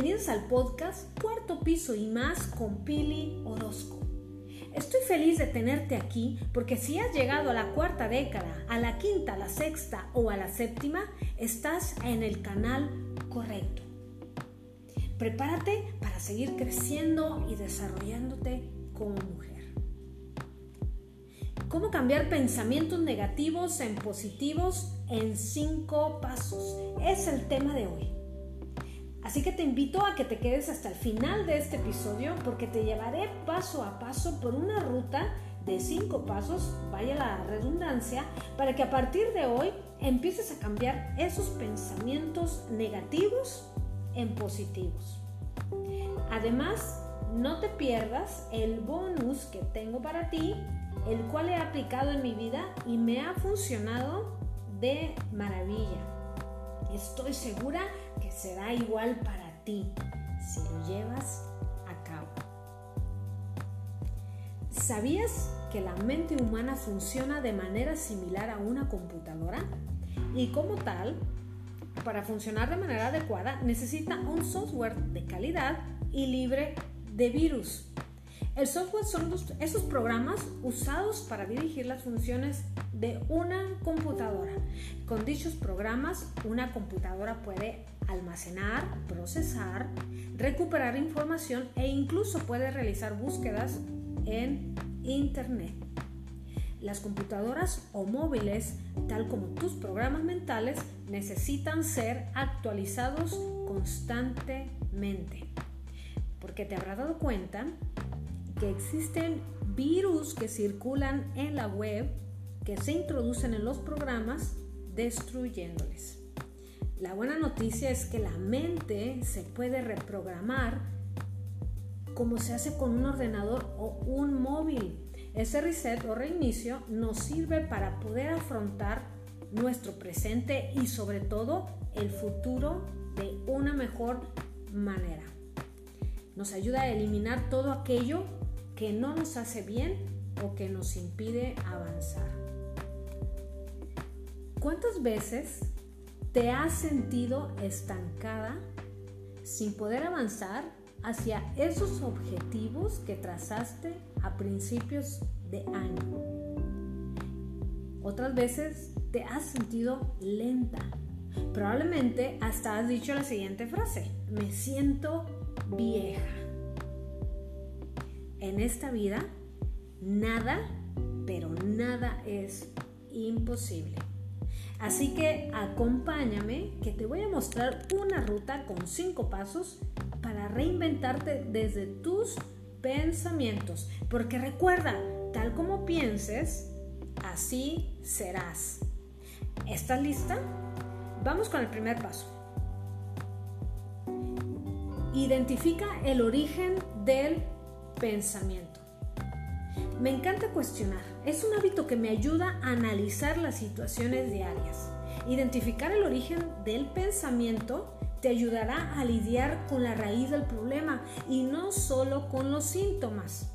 Bienvenidos 0.00 0.28
al 0.28 0.44
podcast 0.44 1.20
Cuarto 1.20 1.58
Piso 1.58 1.92
y 1.92 2.06
más 2.06 2.46
con 2.56 2.84
Pili 2.84 3.42
Orozco. 3.44 3.98
Estoy 4.72 5.00
feliz 5.08 5.38
de 5.38 5.48
tenerte 5.48 5.96
aquí 5.96 6.38
porque 6.54 6.76
si 6.76 7.00
has 7.00 7.12
llegado 7.12 7.50
a 7.50 7.52
la 7.52 7.72
cuarta 7.74 8.08
década, 8.08 8.64
a 8.68 8.78
la 8.78 8.98
quinta, 8.98 9.34
a 9.34 9.36
la 9.36 9.48
sexta 9.48 10.08
o 10.14 10.30
a 10.30 10.36
la 10.36 10.46
séptima, 10.52 11.00
estás 11.36 11.96
en 12.04 12.22
el 12.22 12.42
canal 12.42 12.88
correcto. 13.28 13.82
Prepárate 15.18 15.82
para 16.00 16.20
seguir 16.20 16.54
creciendo 16.54 17.44
y 17.50 17.56
desarrollándote 17.56 18.70
como 18.94 19.16
mujer. 19.16 19.74
¿Cómo 21.68 21.90
cambiar 21.90 22.28
pensamientos 22.28 23.00
negativos 23.00 23.80
en 23.80 23.96
positivos 23.96 24.92
en 25.10 25.36
cinco 25.36 26.20
pasos? 26.20 26.76
Es 27.04 27.26
el 27.26 27.48
tema 27.48 27.74
de 27.74 27.88
hoy. 27.88 28.17
Así 29.28 29.42
que 29.42 29.52
te 29.52 29.62
invito 29.62 30.06
a 30.06 30.14
que 30.14 30.24
te 30.24 30.38
quedes 30.38 30.70
hasta 30.70 30.88
el 30.88 30.94
final 30.94 31.44
de 31.44 31.58
este 31.58 31.76
episodio 31.76 32.34
porque 32.46 32.66
te 32.66 32.86
llevaré 32.86 33.28
paso 33.44 33.82
a 33.82 33.98
paso 33.98 34.40
por 34.40 34.54
una 34.54 34.80
ruta 34.80 35.34
de 35.66 35.80
cinco 35.80 36.24
pasos, 36.24 36.74
vaya 36.90 37.14
la 37.14 37.44
redundancia, 37.44 38.24
para 38.56 38.74
que 38.74 38.82
a 38.82 38.88
partir 38.88 39.34
de 39.34 39.44
hoy 39.44 39.70
empieces 40.00 40.50
a 40.50 40.58
cambiar 40.58 41.14
esos 41.18 41.50
pensamientos 41.50 42.64
negativos 42.70 43.68
en 44.14 44.34
positivos. 44.34 45.20
Además, 46.30 46.98
no 47.34 47.60
te 47.60 47.68
pierdas 47.68 48.48
el 48.50 48.80
bonus 48.80 49.44
que 49.52 49.58
tengo 49.74 50.00
para 50.00 50.30
ti 50.30 50.54
el 51.06 51.20
cual 51.24 51.50
he 51.50 51.56
aplicado 51.56 52.12
en 52.12 52.22
mi 52.22 52.32
vida 52.32 52.64
y 52.86 52.96
me 52.96 53.20
ha 53.20 53.34
funcionado 53.34 54.38
de 54.80 55.14
maravilla. 55.32 56.00
Estoy 56.94 57.34
segura 57.34 57.82
que 58.20 58.30
será 58.30 58.72
igual 58.72 59.16
para 59.24 59.64
ti 59.64 59.86
si 60.40 60.60
lo 60.60 60.86
llevas 60.86 61.42
a 61.86 62.04
cabo. 62.04 62.28
¿Sabías 64.70 65.50
que 65.70 65.80
la 65.80 65.94
mente 65.96 66.36
humana 66.42 66.76
funciona 66.76 67.40
de 67.40 67.52
manera 67.52 67.96
similar 67.96 68.50
a 68.50 68.58
una 68.58 68.88
computadora? 68.88 69.58
Y 70.34 70.48
como 70.48 70.76
tal, 70.76 71.16
para 72.04 72.22
funcionar 72.22 72.70
de 72.70 72.76
manera 72.76 73.08
adecuada 73.08 73.60
necesita 73.62 74.18
un 74.20 74.44
software 74.44 74.96
de 74.96 75.24
calidad 75.24 75.78
y 76.12 76.26
libre 76.26 76.74
de 77.12 77.30
virus. 77.30 77.86
El 78.56 78.66
software 78.66 79.04
son 79.04 79.32
esos 79.60 79.82
programas 79.82 80.40
usados 80.62 81.20
para 81.28 81.46
dirigir 81.46 81.86
las 81.86 82.02
funciones 82.02 82.64
de 82.92 83.20
una 83.28 83.62
computadora. 83.84 84.52
Con 85.06 85.24
dichos 85.24 85.54
programas, 85.54 86.32
una 86.44 86.72
computadora 86.72 87.42
puede 87.42 87.84
almacenar, 88.08 88.84
procesar, 89.06 89.88
recuperar 90.36 90.96
información 90.96 91.68
e 91.76 91.86
incluso 91.86 92.40
puede 92.40 92.70
realizar 92.70 93.16
búsquedas 93.16 93.78
en 94.26 94.74
Internet. 95.04 95.74
Las 96.80 97.00
computadoras 97.00 97.88
o 97.92 98.04
móviles, 98.04 98.74
tal 99.08 99.28
como 99.28 99.48
tus 99.48 99.72
programas 99.72 100.22
mentales, 100.22 100.78
necesitan 101.08 101.84
ser 101.84 102.28
actualizados 102.34 103.38
constantemente. 103.66 105.44
Porque 106.40 106.64
te 106.64 106.76
habrás 106.76 106.98
dado 106.98 107.18
cuenta 107.18 107.66
que 108.60 108.70
existen 108.70 109.42
virus 109.74 110.34
que 110.34 110.48
circulan 110.48 111.30
en 111.36 111.56
la 111.56 111.66
web 111.66 112.10
que 112.64 112.76
se 112.76 112.92
introducen 112.92 113.54
en 113.54 113.64
los 113.64 113.78
programas 113.78 114.54
destruyéndoles. 114.94 116.17
La 117.00 117.14
buena 117.14 117.38
noticia 117.38 117.90
es 117.90 118.06
que 118.06 118.18
la 118.18 118.36
mente 118.38 119.20
se 119.22 119.42
puede 119.42 119.82
reprogramar 119.82 120.80
como 122.14 122.38
se 122.38 122.54
hace 122.54 122.76
con 122.76 122.90
un 122.90 123.04
ordenador 123.04 123.72
o 123.78 124.00
un 124.04 124.42
móvil. 124.42 124.98
Ese 125.34 125.60
reset 125.60 126.04
o 126.06 126.16
reinicio 126.16 126.82
nos 126.88 127.18
sirve 127.18 127.60
para 127.60 128.00
poder 128.00 128.30
afrontar 128.30 129.02
nuestro 129.52 129.92
presente 129.92 130.72
y 130.74 130.88
sobre 130.88 131.20
todo 131.20 131.68
el 131.94 132.10
futuro 132.10 132.82
de 133.14 133.38
una 133.46 133.74
mejor 133.74 134.20
manera. 134.72 135.22
Nos 136.34 136.52
ayuda 136.52 136.82
a 136.82 136.88
eliminar 136.88 137.48
todo 137.48 137.70
aquello 137.70 138.24
que 138.74 138.92
no 138.92 139.14
nos 139.14 139.36
hace 139.36 139.62
bien 139.62 139.96
o 140.42 140.56
que 140.56 140.68
nos 140.68 140.96
impide 140.96 141.54
avanzar. 141.64 142.28
¿Cuántas 144.58 145.00
veces 145.00 145.60
te 146.38 146.50
has 146.50 146.72
sentido 146.72 147.50
estancada 147.64 148.60
sin 149.42 149.74
poder 149.74 150.04
avanzar 150.04 150.62
hacia 151.02 151.42
esos 151.56 152.00
objetivos 152.00 153.00
que 153.00 153.16
trazaste 153.16 153.96
a 154.22 154.36
principios 154.36 155.18
de 155.50 155.64
año? 155.74 156.14
Otras 158.04 158.36
veces 158.36 158.92
te 159.10 159.24
has 159.24 159.46
sentido 159.46 160.14
lenta. 160.20 160.78
Probablemente 161.52 162.38
hasta 162.40 162.78
has 162.78 162.88
dicho 162.88 163.14
la 163.14 163.24
siguiente 163.24 163.66
frase, 163.66 164.08
me 164.30 164.52
siento 164.52 165.26
vieja 165.76 166.22
en 168.38 168.60
esta 168.60 168.92
vida 168.92 169.26
nada, 170.00 170.60
pero 171.26 171.48
nada 171.48 172.22
es 172.24 172.68
imposible. 173.10 173.96
Así 174.78 175.14
que 175.14 175.50
acompáñame 175.52 176.70
que 176.82 176.92
te 176.92 177.06
voy 177.06 177.22
a 177.22 177.28
mostrar 177.28 177.86
una 177.94 178.20
ruta 178.20 178.64
con 178.64 178.86
cinco 178.86 179.28
pasos 179.28 179.80
para 180.22 180.46
reinventarte 180.48 181.44
desde 181.44 181.86
tus 181.86 182.36
pensamientos. 182.80 183.88
Porque 184.08 184.38
recuerda, 184.38 184.94
tal 185.32 185.52
como 185.54 185.84
pienses, 185.84 186.70
así 187.24 187.98
serás. 188.02 188.80
¿Estás 189.66 190.00
lista? 190.00 190.38
Vamos 191.24 191.48
con 191.48 191.60
el 191.60 191.66
primer 191.68 192.00
paso. 192.00 192.26
Identifica 195.12 195.86
el 196.04 196.20
origen 196.20 196.76
del 197.04 197.42
pensamiento. 198.00 198.80
Me 200.00 200.10
encanta 200.10 200.48
cuestionar. 200.50 201.07
Es 201.24 201.44
un 201.44 201.58
hábito 201.58 201.86
que 201.86 201.96
me 201.96 202.10
ayuda 202.10 202.58
a 202.62 202.70
analizar 202.70 203.38
las 203.38 203.56
situaciones 203.56 204.30
diarias. 204.30 204.88
Identificar 205.26 205.90
el 205.92 206.04
origen 206.04 206.48
del 206.64 206.86
pensamiento 206.86 207.98
te 208.22 208.28
ayudará 208.28 208.98
a 208.98 209.04
lidiar 209.04 209.66
con 209.68 209.82
la 209.82 209.94
raíz 209.94 210.30
del 210.30 210.42
problema 210.42 211.02
y 211.28 211.42
no 211.42 211.72
solo 211.72 212.28
con 212.28 212.50
los 212.50 212.64
síntomas. 212.64 213.52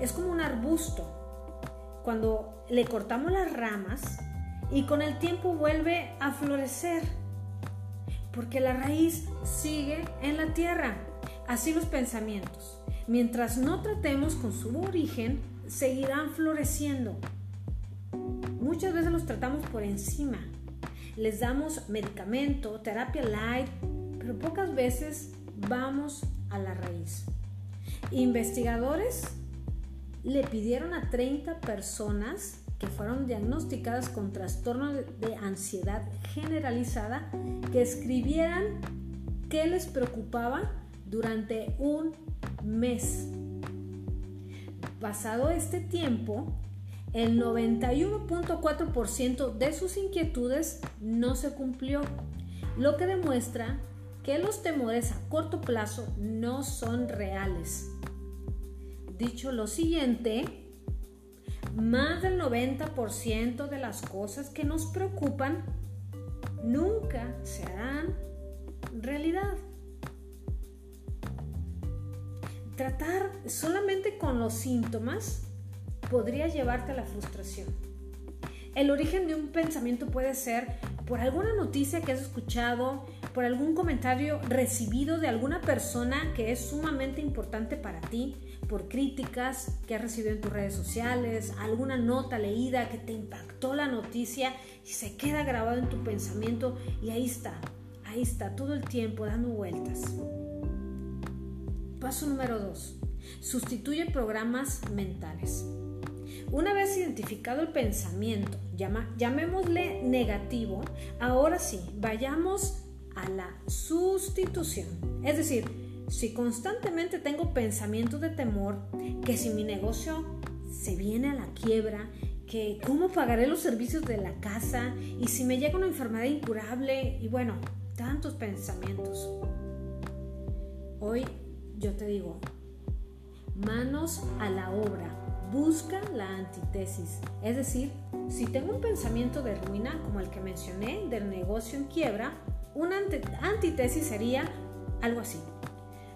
Es 0.00 0.12
como 0.12 0.30
un 0.30 0.40
arbusto. 0.40 2.00
Cuando 2.04 2.64
le 2.68 2.84
cortamos 2.84 3.32
las 3.32 3.52
ramas 3.52 4.18
y 4.70 4.84
con 4.84 5.02
el 5.02 5.18
tiempo 5.18 5.54
vuelve 5.54 6.12
a 6.20 6.32
florecer. 6.32 7.02
Porque 8.32 8.60
la 8.60 8.74
raíz 8.74 9.26
sigue 9.42 10.04
en 10.22 10.36
la 10.36 10.54
tierra. 10.54 10.96
Así 11.48 11.72
los 11.72 11.86
pensamientos. 11.86 12.78
Mientras 13.06 13.58
no 13.58 13.82
tratemos 13.82 14.34
con 14.34 14.52
su 14.52 14.80
origen, 14.80 15.53
seguirán 15.68 16.30
floreciendo. 16.30 17.16
Muchas 18.60 18.94
veces 18.94 19.12
los 19.12 19.26
tratamos 19.26 19.64
por 19.66 19.82
encima. 19.82 20.38
Les 21.16 21.40
damos 21.40 21.88
medicamento, 21.88 22.80
terapia 22.80 23.22
light, 23.22 23.68
pero 24.18 24.38
pocas 24.38 24.74
veces 24.74 25.32
vamos 25.68 26.24
a 26.50 26.58
la 26.58 26.74
raíz. 26.74 27.24
Investigadores 28.10 29.24
le 30.22 30.42
pidieron 30.44 30.94
a 30.94 31.10
30 31.10 31.60
personas 31.60 32.60
que 32.78 32.86
fueron 32.86 33.26
diagnosticadas 33.26 34.08
con 34.08 34.32
trastorno 34.32 34.92
de 34.92 35.34
ansiedad 35.42 36.02
generalizada 36.32 37.30
que 37.70 37.82
escribieran 37.82 38.80
qué 39.48 39.66
les 39.66 39.86
preocupaba 39.86 40.72
durante 41.06 41.74
un 41.78 42.12
mes. 42.64 43.28
Pasado 45.04 45.50
este 45.50 45.80
tiempo, 45.80 46.46
el 47.12 47.38
91.4% 47.38 49.58
de 49.58 49.74
sus 49.74 49.98
inquietudes 49.98 50.80
no 50.98 51.34
se 51.34 51.52
cumplió, 51.52 52.00
lo 52.78 52.96
que 52.96 53.06
demuestra 53.06 53.80
que 54.22 54.38
los 54.38 54.62
temores 54.62 55.12
a 55.12 55.20
corto 55.28 55.60
plazo 55.60 56.10
no 56.16 56.62
son 56.62 57.10
reales. 57.10 57.90
Dicho 59.18 59.52
lo 59.52 59.66
siguiente, 59.66 60.72
más 61.76 62.22
del 62.22 62.40
90% 62.40 63.68
de 63.68 63.78
las 63.78 64.00
cosas 64.00 64.48
que 64.48 64.64
nos 64.64 64.86
preocupan 64.86 65.66
nunca 66.62 67.36
se 67.42 67.64
harán 67.64 68.16
realidad 69.02 69.58
tratar 72.76 73.30
solamente 73.46 74.18
con 74.18 74.38
los 74.38 74.54
síntomas 74.54 75.42
podría 76.10 76.48
llevarte 76.48 76.92
a 76.92 76.96
la 76.96 77.04
frustración. 77.04 77.68
El 78.74 78.90
origen 78.90 79.28
de 79.28 79.36
un 79.36 79.48
pensamiento 79.48 80.06
puede 80.06 80.34
ser 80.34 80.66
por 81.06 81.20
alguna 81.20 81.54
noticia 81.54 82.00
que 82.00 82.12
has 82.12 82.20
escuchado 82.20 83.06
por 83.32 83.44
algún 83.44 83.74
comentario 83.74 84.40
recibido 84.48 85.18
de 85.18 85.28
alguna 85.28 85.60
persona 85.60 86.32
que 86.34 86.50
es 86.50 86.60
sumamente 86.70 87.20
importante 87.20 87.76
para 87.76 88.00
ti, 88.00 88.36
por 88.68 88.88
críticas 88.88 89.78
que 89.86 89.94
has 89.94 90.02
recibido 90.02 90.34
en 90.34 90.40
tus 90.40 90.52
redes 90.52 90.74
sociales, 90.74 91.52
alguna 91.60 91.96
nota 91.96 92.38
leída 92.38 92.88
que 92.88 92.98
te 92.98 93.12
impactó 93.12 93.74
la 93.74 93.86
noticia 93.86 94.52
y 94.84 94.88
se 94.88 95.16
queda 95.16 95.44
grabado 95.44 95.78
en 95.78 95.88
tu 95.88 96.02
pensamiento 96.02 96.76
y 97.00 97.10
ahí 97.10 97.26
está, 97.26 97.54
ahí 98.06 98.22
está 98.22 98.56
todo 98.56 98.74
el 98.74 98.84
tiempo 98.84 99.26
dando 99.26 99.50
vueltas. 99.50 100.16
Paso 102.04 102.26
número 102.26 102.58
2. 102.58 102.96
Sustituye 103.40 104.04
programas 104.10 104.82
mentales. 104.90 105.64
Una 106.52 106.74
vez 106.74 106.98
identificado 106.98 107.62
el 107.62 107.68
pensamiento, 107.68 108.58
llamémosle 109.16 110.02
negativo, 110.02 110.82
ahora 111.18 111.58
sí, 111.58 111.80
vayamos 111.96 112.84
a 113.16 113.26
la 113.30 113.58
sustitución. 113.68 115.22
Es 115.24 115.38
decir, 115.38 115.64
si 116.10 116.34
constantemente 116.34 117.18
tengo 117.18 117.54
pensamientos 117.54 118.20
de 118.20 118.28
temor, 118.28 118.82
que 119.24 119.38
si 119.38 119.48
mi 119.48 119.64
negocio 119.64 120.26
se 120.70 120.96
viene 120.96 121.30
a 121.30 121.34
la 121.34 121.54
quiebra, 121.54 122.10
que 122.46 122.82
cómo 122.86 123.08
pagaré 123.08 123.46
los 123.46 123.60
servicios 123.60 124.02
de 124.02 124.18
la 124.18 124.38
casa 124.40 124.94
y 125.18 125.28
si 125.28 125.42
me 125.44 125.56
llega 125.56 125.78
una 125.78 125.86
enfermedad 125.86 126.26
incurable 126.26 127.18
y 127.22 127.28
bueno, 127.28 127.54
tantos 127.96 128.34
pensamientos. 128.34 129.26
Hoy 131.00 131.24
yo 131.84 131.92
te 131.92 132.06
digo, 132.06 132.38
manos 133.54 134.22
a 134.40 134.48
la 134.48 134.70
obra, 134.70 135.06
busca 135.52 136.00
la 136.14 136.26
antítesis. 136.30 137.20
Es 137.42 137.56
decir, 137.56 137.92
si 138.30 138.46
tengo 138.46 138.74
un 138.74 138.80
pensamiento 138.80 139.42
de 139.42 139.54
ruina 139.56 140.00
como 140.02 140.20
el 140.20 140.30
que 140.30 140.40
mencioné 140.40 141.06
del 141.10 141.28
negocio 141.28 141.78
en 141.78 141.84
quiebra, 141.84 142.32
una 142.74 142.96
antítesis 143.42 144.06
sería 144.06 144.46
algo 145.02 145.20
así. 145.20 145.38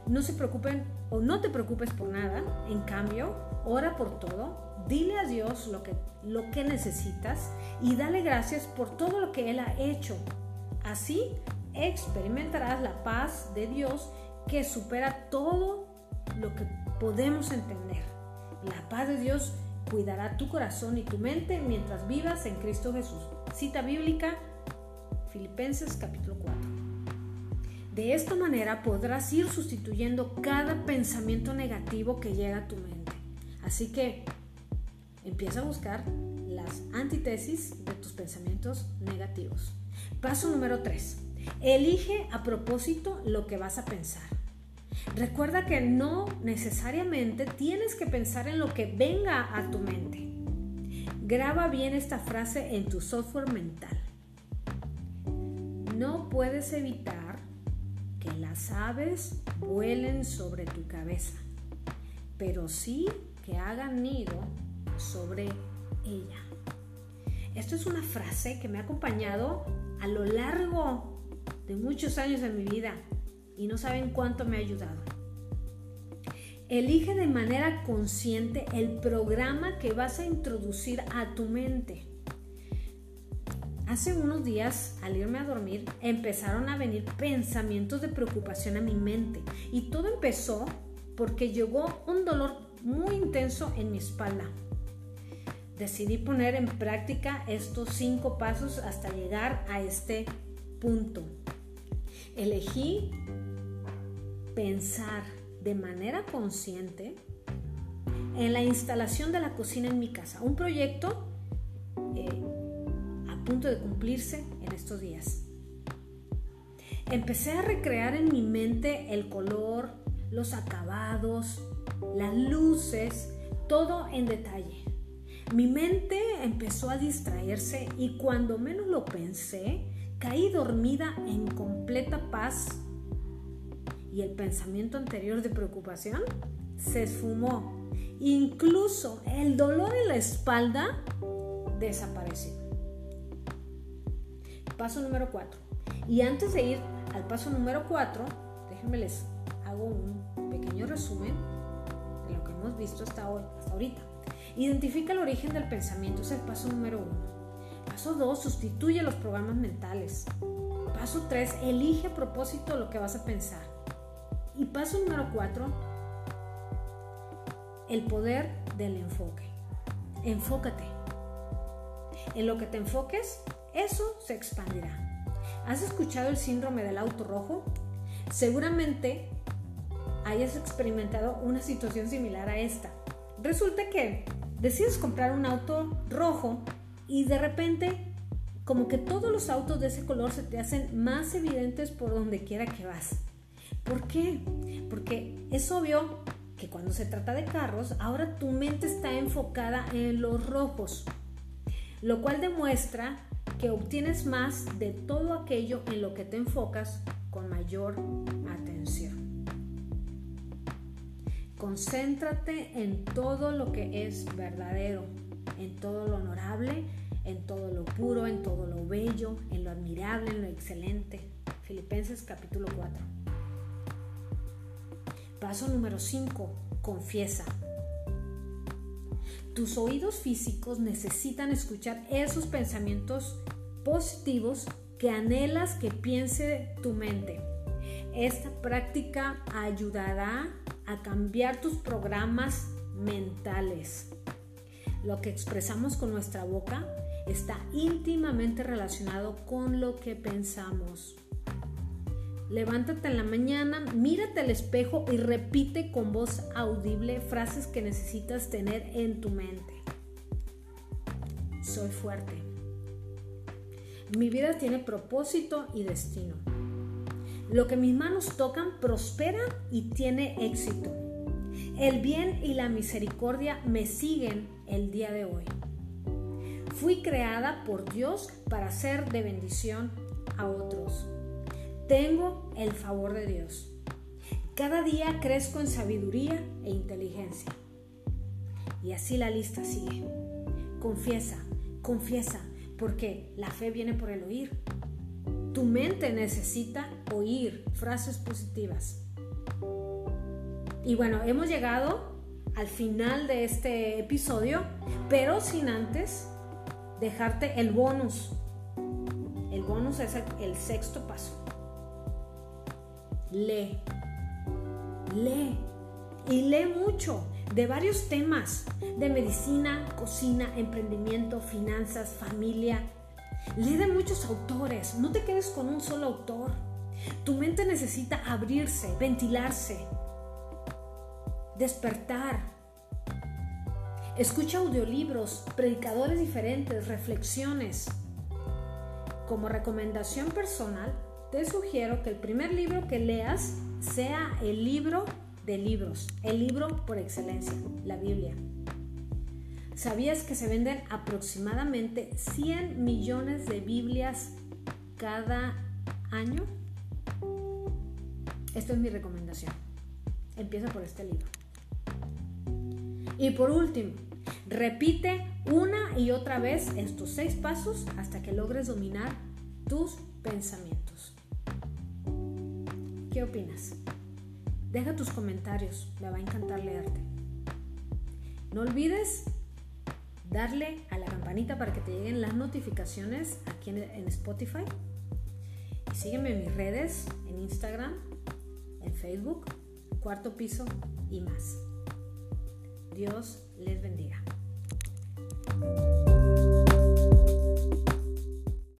No 0.06 0.22
se 0.22 0.32
preocupen 0.32 0.84
o 1.10 1.20
no 1.20 1.42
te 1.42 1.50
preocupes 1.50 1.90
por 1.90 2.08
nada, 2.08 2.42
en 2.70 2.80
cambio, 2.84 3.36
ora 3.66 3.94
por 3.98 4.18
todo, 4.18 4.56
dile 4.88 5.18
a 5.18 5.26
Dios 5.26 5.66
lo 5.66 5.82
que, 5.82 5.92
lo 6.24 6.50
que 6.50 6.64
necesitas 6.64 7.52
y 7.82 7.94
dale 7.94 8.22
gracias 8.22 8.64
por 8.64 8.96
todo 8.96 9.20
lo 9.20 9.32
que 9.32 9.50
Él 9.50 9.58
ha 9.58 9.78
hecho. 9.78 10.16
Así 10.82 11.36
experimentarás 11.74 12.80
la 12.80 13.02
paz 13.04 13.52
de 13.54 13.66
Dios 13.66 14.10
que 14.48 14.64
supera 14.64 15.28
todo 15.30 15.86
lo 16.40 16.54
que 16.54 16.66
podemos 16.98 17.52
entender. 17.52 18.02
La 18.64 18.88
paz 18.88 19.06
de 19.08 19.18
Dios 19.18 19.52
cuidará 19.90 20.36
tu 20.36 20.48
corazón 20.48 20.98
y 20.98 21.02
tu 21.02 21.18
mente 21.18 21.60
mientras 21.60 22.08
vivas 22.08 22.46
en 22.46 22.56
Cristo 22.56 22.92
Jesús. 22.92 23.22
Cita 23.54 23.82
bíblica, 23.82 24.38
Filipenses 25.30 25.96
capítulo 25.96 26.36
4. 26.40 26.60
De 27.94 28.14
esta 28.14 28.34
manera 28.36 28.82
podrás 28.82 29.32
ir 29.32 29.48
sustituyendo 29.48 30.34
cada 30.40 30.86
pensamiento 30.86 31.52
negativo 31.52 32.18
que 32.18 32.34
llega 32.34 32.58
a 32.58 32.68
tu 32.68 32.76
mente. 32.76 33.12
Así 33.64 33.92
que 33.92 34.24
empieza 35.24 35.60
a 35.60 35.64
buscar 35.64 36.04
las 36.48 36.82
antítesis 36.94 37.84
de 37.84 37.92
tus 37.94 38.12
pensamientos 38.12 38.86
negativos. 39.00 39.72
Paso 40.20 40.48
número 40.48 40.82
3. 40.82 41.27
Elige 41.60 42.28
a 42.32 42.42
propósito 42.42 43.20
lo 43.24 43.46
que 43.46 43.56
vas 43.56 43.78
a 43.78 43.84
pensar. 43.84 44.28
Recuerda 45.14 45.66
que 45.66 45.80
no 45.80 46.26
necesariamente 46.42 47.46
tienes 47.46 47.94
que 47.94 48.06
pensar 48.06 48.48
en 48.48 48.58
lo 48.58 48.72
que 48.72 48.86
venga 48.86 49.56
a 49.56 49.70
tu 49.70 49.78
mente. 49.78 50.28
Graba 51.22 51.68
bien 51.68 51.94
esta 51.94 52.18
frase 52.18 52.76
en 52.76 52.88
tu 52.88 53.00
software 53.00 53.52
mental. 53.52 53.98
No 55.96 56.28
puedes 56.28 56.72
evitar 56.72 57.38
que 58.20 58.32
las 58.32 58.70
aves 58.70 59.42
vuelen 59.58 60.24
sobre 60.24 60.64
tu 60.64 60.86
cabeza, 60.86 61.38
pero 62.36 62.68
sí 62.68 63.06
que 63.44 63.56
hagan 63.56 64.02
nido 64.02 64.40
sobre 64.96 65.48
ella. 66.04 66.38
Esto 67.54 67.74
es 67.74 67.86
una 67.86 68.02
frase 68.02 68.60
que 68.60 68.68
me 68.68 68.78
ha 68.78 68.82
acompañado 68.82 69.66
a 70.00 70.06
lo 70.06 70.24
largo 70.24 71.17
de 71.68 71.76
muchos 71.76 72.18
años 72.18 72.40
de 72.40 72.48
mi 72.48 72.64
vida 72.64 72.94
y 73.56 73.68
no 73.68 73.76
saben 73.76 74.10
cuánto 74.10 74.44
me 74.44 74.56
ha 74.56 74.60
ayudado. 74.60 75.02
Elige 76.68 77.14
de 77.14 77.26
manera 77.26 77.82
consciente 77.84 78.64
el 78.72 78.98
programa 79.00 79.78
que 79.78 79.92
vas 79.92 80.18
a 80.18 80.26
introducir 80.26 81.02
a 81.14 81.34
tu 81.34 81.44
mente. 81.44 82.06
Hace 83.86 84.14
unos 84.14 84.44
días, 84.44 84.98
al 85.02 85.16
irme 85.16 85.38
a 85.38 85.44
dormir, 85.44 85.84
empezaron 86.00 86.68
a 86.68 86.76
venir 86.76 87.04
pensamientos 87.16 88.02
de 88.02 88.08
preocupación 88.08 88.76
a 88.76 88.82
mi 88.82 88.94
mente 88.94 89.40
y 89.72 89.90
todo 89.90 90.12
empezó 90.12 90.66
porque 91.16 91.52
llegó 91.52 92.02
un 92.06 92.24
dolor 92.24 92.52
muy 92.82 93.14
intenso 93.16 93.72
en 93.76 93.90
mi 93.90 93.98
espalda. 93.98 94.44
Decidí 95.78 96.18
poner 96.18 96.54
en 96.54 96.66
práctica 96.66 97.44
estos 97.46 97.90
cinco 97.90 98.36
pasos 98.36 98.78
hasta 98.78 99.10
llegar 99.10 99.64
a 99.70 99.80
este 99.80 100.26
punto. 100.80 101.24
Elegí 102.38 103.10
pensar 104.54 105.24
de 105.60 105.74
manera 105.74 106.24
consciente 106.24 107.16
en 108.36 108.52
la 108.52 108.62
instalación 108.62 109.32
de 109.32 109.40
la 109.40 109.56
cocina 109.56 109.88
en 109.88 109.98
mi 109.98 110.12
casa, 110.12 110.40
un 110.40 110.54
proyecto 110.54 111.26
eh, 112.14 112.28
a 113.28 113.44
punto 113.44 113.66
de 113.66 113.78
cumplirse 113.78 114.44
en 114.62 114.72
estos 114.72 115.00
días. 115.00 115.46
Empecé 117.10 117.50
a 117.52 117.62
recrear 117.62 118.14
en 118.14 118.28
mi 118.28 118.42
mente 118.42 119.12
el 119.12 119.28
color, 119.28 119.90
los 120.30 120.54
acabados, 120.54 121.60
las 122.16 122.36
luces, 122.36 123.34
todo 123.68 124.06
en 124.12 124.26
detalle. 124.26 124.84
Mi 125.52 125.66
mente 125.66 126.20
empezó 126.44 126.88
a 126.88 126.98
distraerse 126.98 127.88
y 127.98 128.16
cuando 128.16 128.58
menos 128.58 128.86
lo 128.86 129.04
pensé, 129.04 129.97
caí 130.18 130.50
dormida 130.50 131.14
en 131.26 131.46
completa 131.46 132.30
paz 132.30 132.68
y 134.12 134.22
el 134.22 134.32
pensamiento 134.32 134.98
anterior 134.98 135.42
de 135.42 135.50
preocupación 135.50 136.22
se 136.76 137.04
esfumó. 137.04 137.90
Incluso 138.20 139.22
el 139.26 139.56
dolor 139.56 139.94
en 139.94 140.08
la 140.08 140.16
espalda 140.16 141.04
desapareció. 141.78 142.52
Paso 144.76 145.00
número 145.02 145.28
4. 145.30 145.60
Y 146.08 146.22
antes 146.22 146.52
de 146.54 146.62
ir 146.62 146.78
al 147.14 147.26
paso 147.26 147.50
número 147.50 147.84
4, 147.88 148.24
déjenme 148.70 148.98
les 148.98 149.24
hago 149.66 149.84
un 149.84 150.50
pequeño 150.50 150.86
resumen 150.86 151.34
de 152.28 152.34
lo 152.34 152.44
que 152.44 152.52
hemos 152.52 152.76
visto 152.76 153.04
hasta 153.04 153.28
hoy, 153.28 153.42
hasta 153.58 153.72
ahorita. 153.72 154.00
Identifica 154.56 155.12
el 155.12 155.20
origen 155.20 155.52
del 155.52 155.68
pensamiento, 155.68 156.22
es 156.22 156.32
el 156.32 156.40
paso 156.40 156.68
número 156.68 156.98
1. 156.98 157.37
Paso 157.98 158.14
2, 158.14 158.40
sustituye 158.40 159.02
los 159.02 159.16
programas 159.16 159.56
mentales. 159.56 160.24
Paso 160.94 161.26
3, 161.28 161.56
elige 161.64 162.06
a 162.06 162.14
propósito 162.14 162.76
lo 162.76 162.90
que 162.90 162.98
vas 163.00 163.16
a 163.16 163.24
pensar. 163.24 163.58
Y 164.54 164.66
paso 164.66 164.98
número 165.00 165.28
cuatro, 165.34 165.66
el 167.88 168.04
poder 168.04 168.54
del 168.76 168.98
enfoque. 168.98 169.42
Enfócate. 170.22 170.84
En 172.36 172.46
lo 172.46 172.56
que 172.56 172.66
te 172.66 172.76
enfoques, 172.76 173.40
eso 173.74 174.04
se 174.24 174.36
expandirá. 174.36 174.96
¿Has 175.66 175.82
escuchado 175.82 176.28
el 176.28 176.36
síndrome 176.36 176.84
del 176.84 176.98
auto 176.98 177.24
rojo? 177.24 177.64
Seguramente 178.30 179.28
hayas 180.24 180.54
experimentado 180.54 181.40
una 181.42 181.60
situación 181.60 182.08
similar 182.08 182.48
a 182.48 182.58
esta. 182.58 182.90
Resulta 183.42 183.90
que 183.90 184.24
decides 184.60 184.98
comprar 184.98 185.32
un 185.32 185.44
auto 185.46 185.98
rojo 186.08 186.60
y 187.08 187.24
de 187.24 187.38
repente 187.38 188.14
como 188.64 188.86
que 188.86 188.98
todos 188.98 189.32
los 189.32 189.48
autos 189.48 189.80
de 189.80 189.86
ese 189.86 190.04
color 190.04 190.30
se 190.30 190.42
te 190.42 190.58
hacen 190.58 191.02
más 191.02 191.34
evidentes 191.34 191.90
por 191.90 192.10
donde 192.10 192.44
quiera 192.44 192.66
que 192.66 192.84
vas. 192.84 193.16
¿Por 193.82 194.06
qué? 194.06 194.40
Porque 194.90 195.34
es 195.50 195.72
obvio 195.72 196.18
que 196.58 196.68
cuando 196.68 196.92
se 196.92 197.06
trata 197.06 197.32
de 197.32 197.46
carros, 197.46 197.94
ahora 197.98 198.36
tu 198.36 198.50
mente 198.50 198.86
está 198.86 199.12
enfocada 199.14 199.86
en 199.94 200.20
los 200.20 200.46
rojos, 200.46 201.06
lo 202.02 202.20
cual 202.20 202.42
demuestra 202.42 203.20
que 203.58 203.70
obtienes 203.70 204.26
más 204.26 204.78
de 204.78 204.90
todo 204.90 205.32
aquello 205.32 205.82
en 205.86 206.02
lo 206.02 206.12
que 206.12 206.26
te 206.26 206.36
enfocas 206.36 207.02
con 207.30 207.48
mayor 207.48 207.96
atención. 208.50 209.46
Concéntrate 211.56 212.82
en 212.82 213.04
todo 213.04 213.50
lo 213.50 213.72
que 213.72 214.06
es 214.06 214.24
verdadero, 214.36 215.06
en 215.58 215.76
todo 215.76 216.06
lo 216.06 216.16
honorable, 216.16 216.84
en 217.24 217.46
todo 217.46 217.72
lo 217.72 217.84
puro, 217.84 218.26
en 218.26 218.42
todo 218.42 218.66
lo 218.66 218.86
bello, 218.86 219.36
en 219.50 219.64
lo 219.64 219.70
admirable, 219.70 220.30
en 220.30 220.42
lo 220.42 220.48
excelente. 220.48 221.20
Filipenses 221.62 222.22
capítulo 222.22 222.66
4. 222.74 222.98
Paso 225.40 225.68
número 225.68 225.98
5. 225.98 226.50
Confiesa. 226.82 227.44
Tus 229.54 229.76
oídos 229.76 230.16
físicos 230.16 230.78
necesitan 230.78 231.50
escuchar 231.50 232.06
esos 232.10 232.46
pensamientos 232.46 233.40
positivos 233.84 234.66
que 234.98 235.10
anhelas 235.10 235.74
que 235.74 235.90
piense 235.90 236.74
tu 236.82 236.92
mente. 236.92 237.40
Esta 238.14 238.50
práctica 238.62 239.42
ayudará 239.54 240.48
a 240.86 241.02
cambiar 241.02 241.60
tus 241.60 241.74
programas 241.74 242.68
mentales. 242.94 244.10
Lo 245.04 245.20
que 245.20 245.30
expresamos 245.30 245.96
con 245.96 246.10
nuestra 246.10 246.44
boca 246.44 246.86
está 247.26 247.58
íntimamente 247.72 248.62
relacionado 248.62 249.36
con 249.46 249.80
lo 249.80 249.96
que 249.96 250.16
pensamos. 250.16 251.16
Levántate 252.50 253.08
en 253.08 253.18
la 253.18 253.24
mañana, 253.24 253.80
mírate 253.94 254.40
al 254.40 254.50
espejo 254.50 255.04
y 255.12 255.18
repite 255.18 255.92
con 255.92 256.12
voz 256.12 256.40
audible 256.54 257.20
frases 257.20 257.66
que 257.66 257.82
necesitas 257.82 258.48
tener 258.48 258.90
en 258.94 259.20
tu 259.20 259.28
mente. 259.28 259.74
Soy 261.62 261.90
fuerte. 261.90 262.32
Mi 264.16 264.30
vida 264.30 264.56
tiene 264.56 264.78
propósito 264.78 265.66
y 265.74 265.82
destino. 265.82 266.34
Lo 267.52 267.66
que 267.66 267.76
mis 267.76 267.94
manos 267.94 268.36
tocan 268.38 268.80
prospera 268.80 269.40
y 269.70 269.90
tiene 269.90 270.46
éxito. 270.46 270.90
El 271.78 272.00
bien 272.00 272.42
y 272.42 272.54
la 272.54 272.70
misericordia 272.70 273.60
me 273.66 273.84
siguen 273.84 274.48
el 274.68 274.90
día 274.90 275.12
de 275.12 275.24
hoy. 275.24 275.44
Fui 276.74 277.02
creada 277.02 277.64
por 277.64 277.92
Dios 277.92 278.28
para 278.48 278.70
ser 278.70 279.10
de 279.10 279.22
bendición 279.22 279.90
a 280.36 280.46
otros. 280.46 281.06
Tengo 281.88 282.50
el 282.56 282.72
favor 282.72 283.14
de 283.14 283.26
Dios. 283.26 283.72
Cada 284.54 284.82
día 284.82 285.18
crezco 285.20 285.60
en 285.60 285.66
sabiduría 285.66 286.40
e 286.64 286.70
inteligencia. 286.70 287.52
Y 288.82 288.92
así 288.92 289.16
la 289.16 289.30
lista 289.30 289.64
sigue. 289.64 290.04
Confiesa, 290.80 291.44
confiesa, 291.82 292.40
porque 292.76 293.32
la 293.36 293.50
fe 293.50 293.70
viene 293.70 293.94
por 293.94 294.10
el 294.10 294.22
oír. 294.24 294.50
Tu 295.52 295.64
mente 295.64 296.12
necesita 296.12 296.88
oír 297.12 297.64
frases 297.72 298.18
positivas. 298.18 299.02
Y 300.84 300.94
bueno, 300.94 301.22
hemos 301.24 301.48
llegado 301.48 302.07
al 302.58 302.66
final 302.66 303.28
de 303.28 303.44
este 303.44 304.00
episodio, 304.00 304.64
pero 305.08 305.40
sin 305.40 305.68
antes 305.68 306.26
dejarte 307.00 307.60
el 307.60 307.70
bonus. 307.70 308.32
El 309.52 309.62
bonus 309.62 310.00
es 310.00 310.16
el, 310.40 310.56
sexto 310.56 311.06
paso. 311.06 311.44
Lee. 313.30 313.78
Lee. 315.14 315.56
Y 316.28 316.42
lee 316.48 316.66
mucho 316.66 317.28
de 317.54 317.68
varios 317.68 318.08
temas, 318.08 318.64
de 318.80 319.08
medicina, 319.08 319.86
cocina, 319.96 320.52
emprendimiento, 320.56 321.40
finanzas, 321.40 322.16
familia. 322.18 322.80
Lee 323.56 323.76
de 323.76 323.86
muchos 323.86 324.24
autores, 324.26 324.96
no 324.96 325.12
te 325.12 325.22
quedes 325.22 325.46
con 325.50 325.68
un 325.68 325.80
solo 325.80 326.06
autor. 326.06 326.50
Tu 327.24 327.34
mente 327.34 327.64
necesita 327.64 328.20
abrirse, 328.26 328.92
ventilarse, 328.98 329.86
despertar. 331.58 332.40
Escucha 334.16 334.58
audiolibros, 334.58 335.44
predicadores 335.56 336.18
diferentes, 336.18 336.88
reflexiones. 336.88 337.86
Como 339.28 339.48
recomendación 339.48 340.28
personal, 340.30 340.92
te 341.30 341.44
sugiero 341.44 342.02
que 342.02 342.10
el 342.10 342.16
primer 342.16 342.52
libro 342.52 342.88
que 342.88 342.98
leas 342.98 343.56
sea 343.80 344.36
el 344.42 344.64
libro 344.64 345.04
de 345.44 345.58
libros, 345.58 346.08
el 346.22 346.46
libro 346.46 346.84
por 346.86 346.98
excelencia, 346.98 347.52
la 347.84 347.96
Biblia. 347.96 348.34
¿Sabías 349.74 350.24
que 350.24 350.34
se 350.34 350.48
venden 350.48 350.82
aproximadamente 350.90 352.10
100 352.16 352.82
millones 352.84 353.46
de 353.46 353.60
Biblias 353.60 354.32
cada 354.96 355.56
año? 356.10 356.44
Esta 358.54 358.72
es 358.72 358.78
mi 358.78 358.88
recomendación. 358.88 359.52
Empieza 360.36 360.68
por 360.68 360.82
este 360.82 361.04
libro. 361.04 361.37
Y 363.18 363.30
por 363.30 363.50
último, 363.50 363.94
repite 364.46 365.26
una 365.50 365.98
y 365.98 366.12
otra 366.12 366.38
vez 366.38 366.68
estos 366.76 367.10
seis 367.10 367.34
pasos 367.34 367.84
hasta 367.96 368.22
que 368.22 368.32
logres 368.32 368.68
dominar 368.68 369.12
tus 369.68 369.96
pensamientos. 370.22 371.14
¿Qué 373.10 373.24
opinas? 373.24 373.74
Deja 374.70 374.94
tus 374.94 375.10
comentarios, 375.10 375.88
me 376.00 376.10
va 376.10 376.18
a 376.18 376.20
encantar 376.20 376.62
leerte. 376.64 377.00
No 378.54 378.60
olvides 378.60 379.24
darle 380.30 380.82
a 380.90 380.98
la 380.98 381.06
campanita 381.06 381.58
para 381.58 381.72
que 381.72 381.80
te 381.80 381.90
lleguen 381.90 382.20
las 382.20 382.34
notificaciones 382.34 383.40
aquí 383.46 383.70
en, 383.70 384.06
Spotify. 384.06 384.62
Y 385.92 385.96
sígueme 385.96 386.32
en 386.32 386.40
mis 386.40 386.54
redes, 386.54 387.06
en 387.28 387.40
Instagram, 387.40 387.94
en 388.82 388.94
Facebook, 388.94 389.46
cuarto 390.00 390.36
piso 390.36 390.64
y 391.10 391.20
más. 391.20 391.67
Dios 392.98 393.44
les 393.56 393.80
bendiga. 393.80 394.24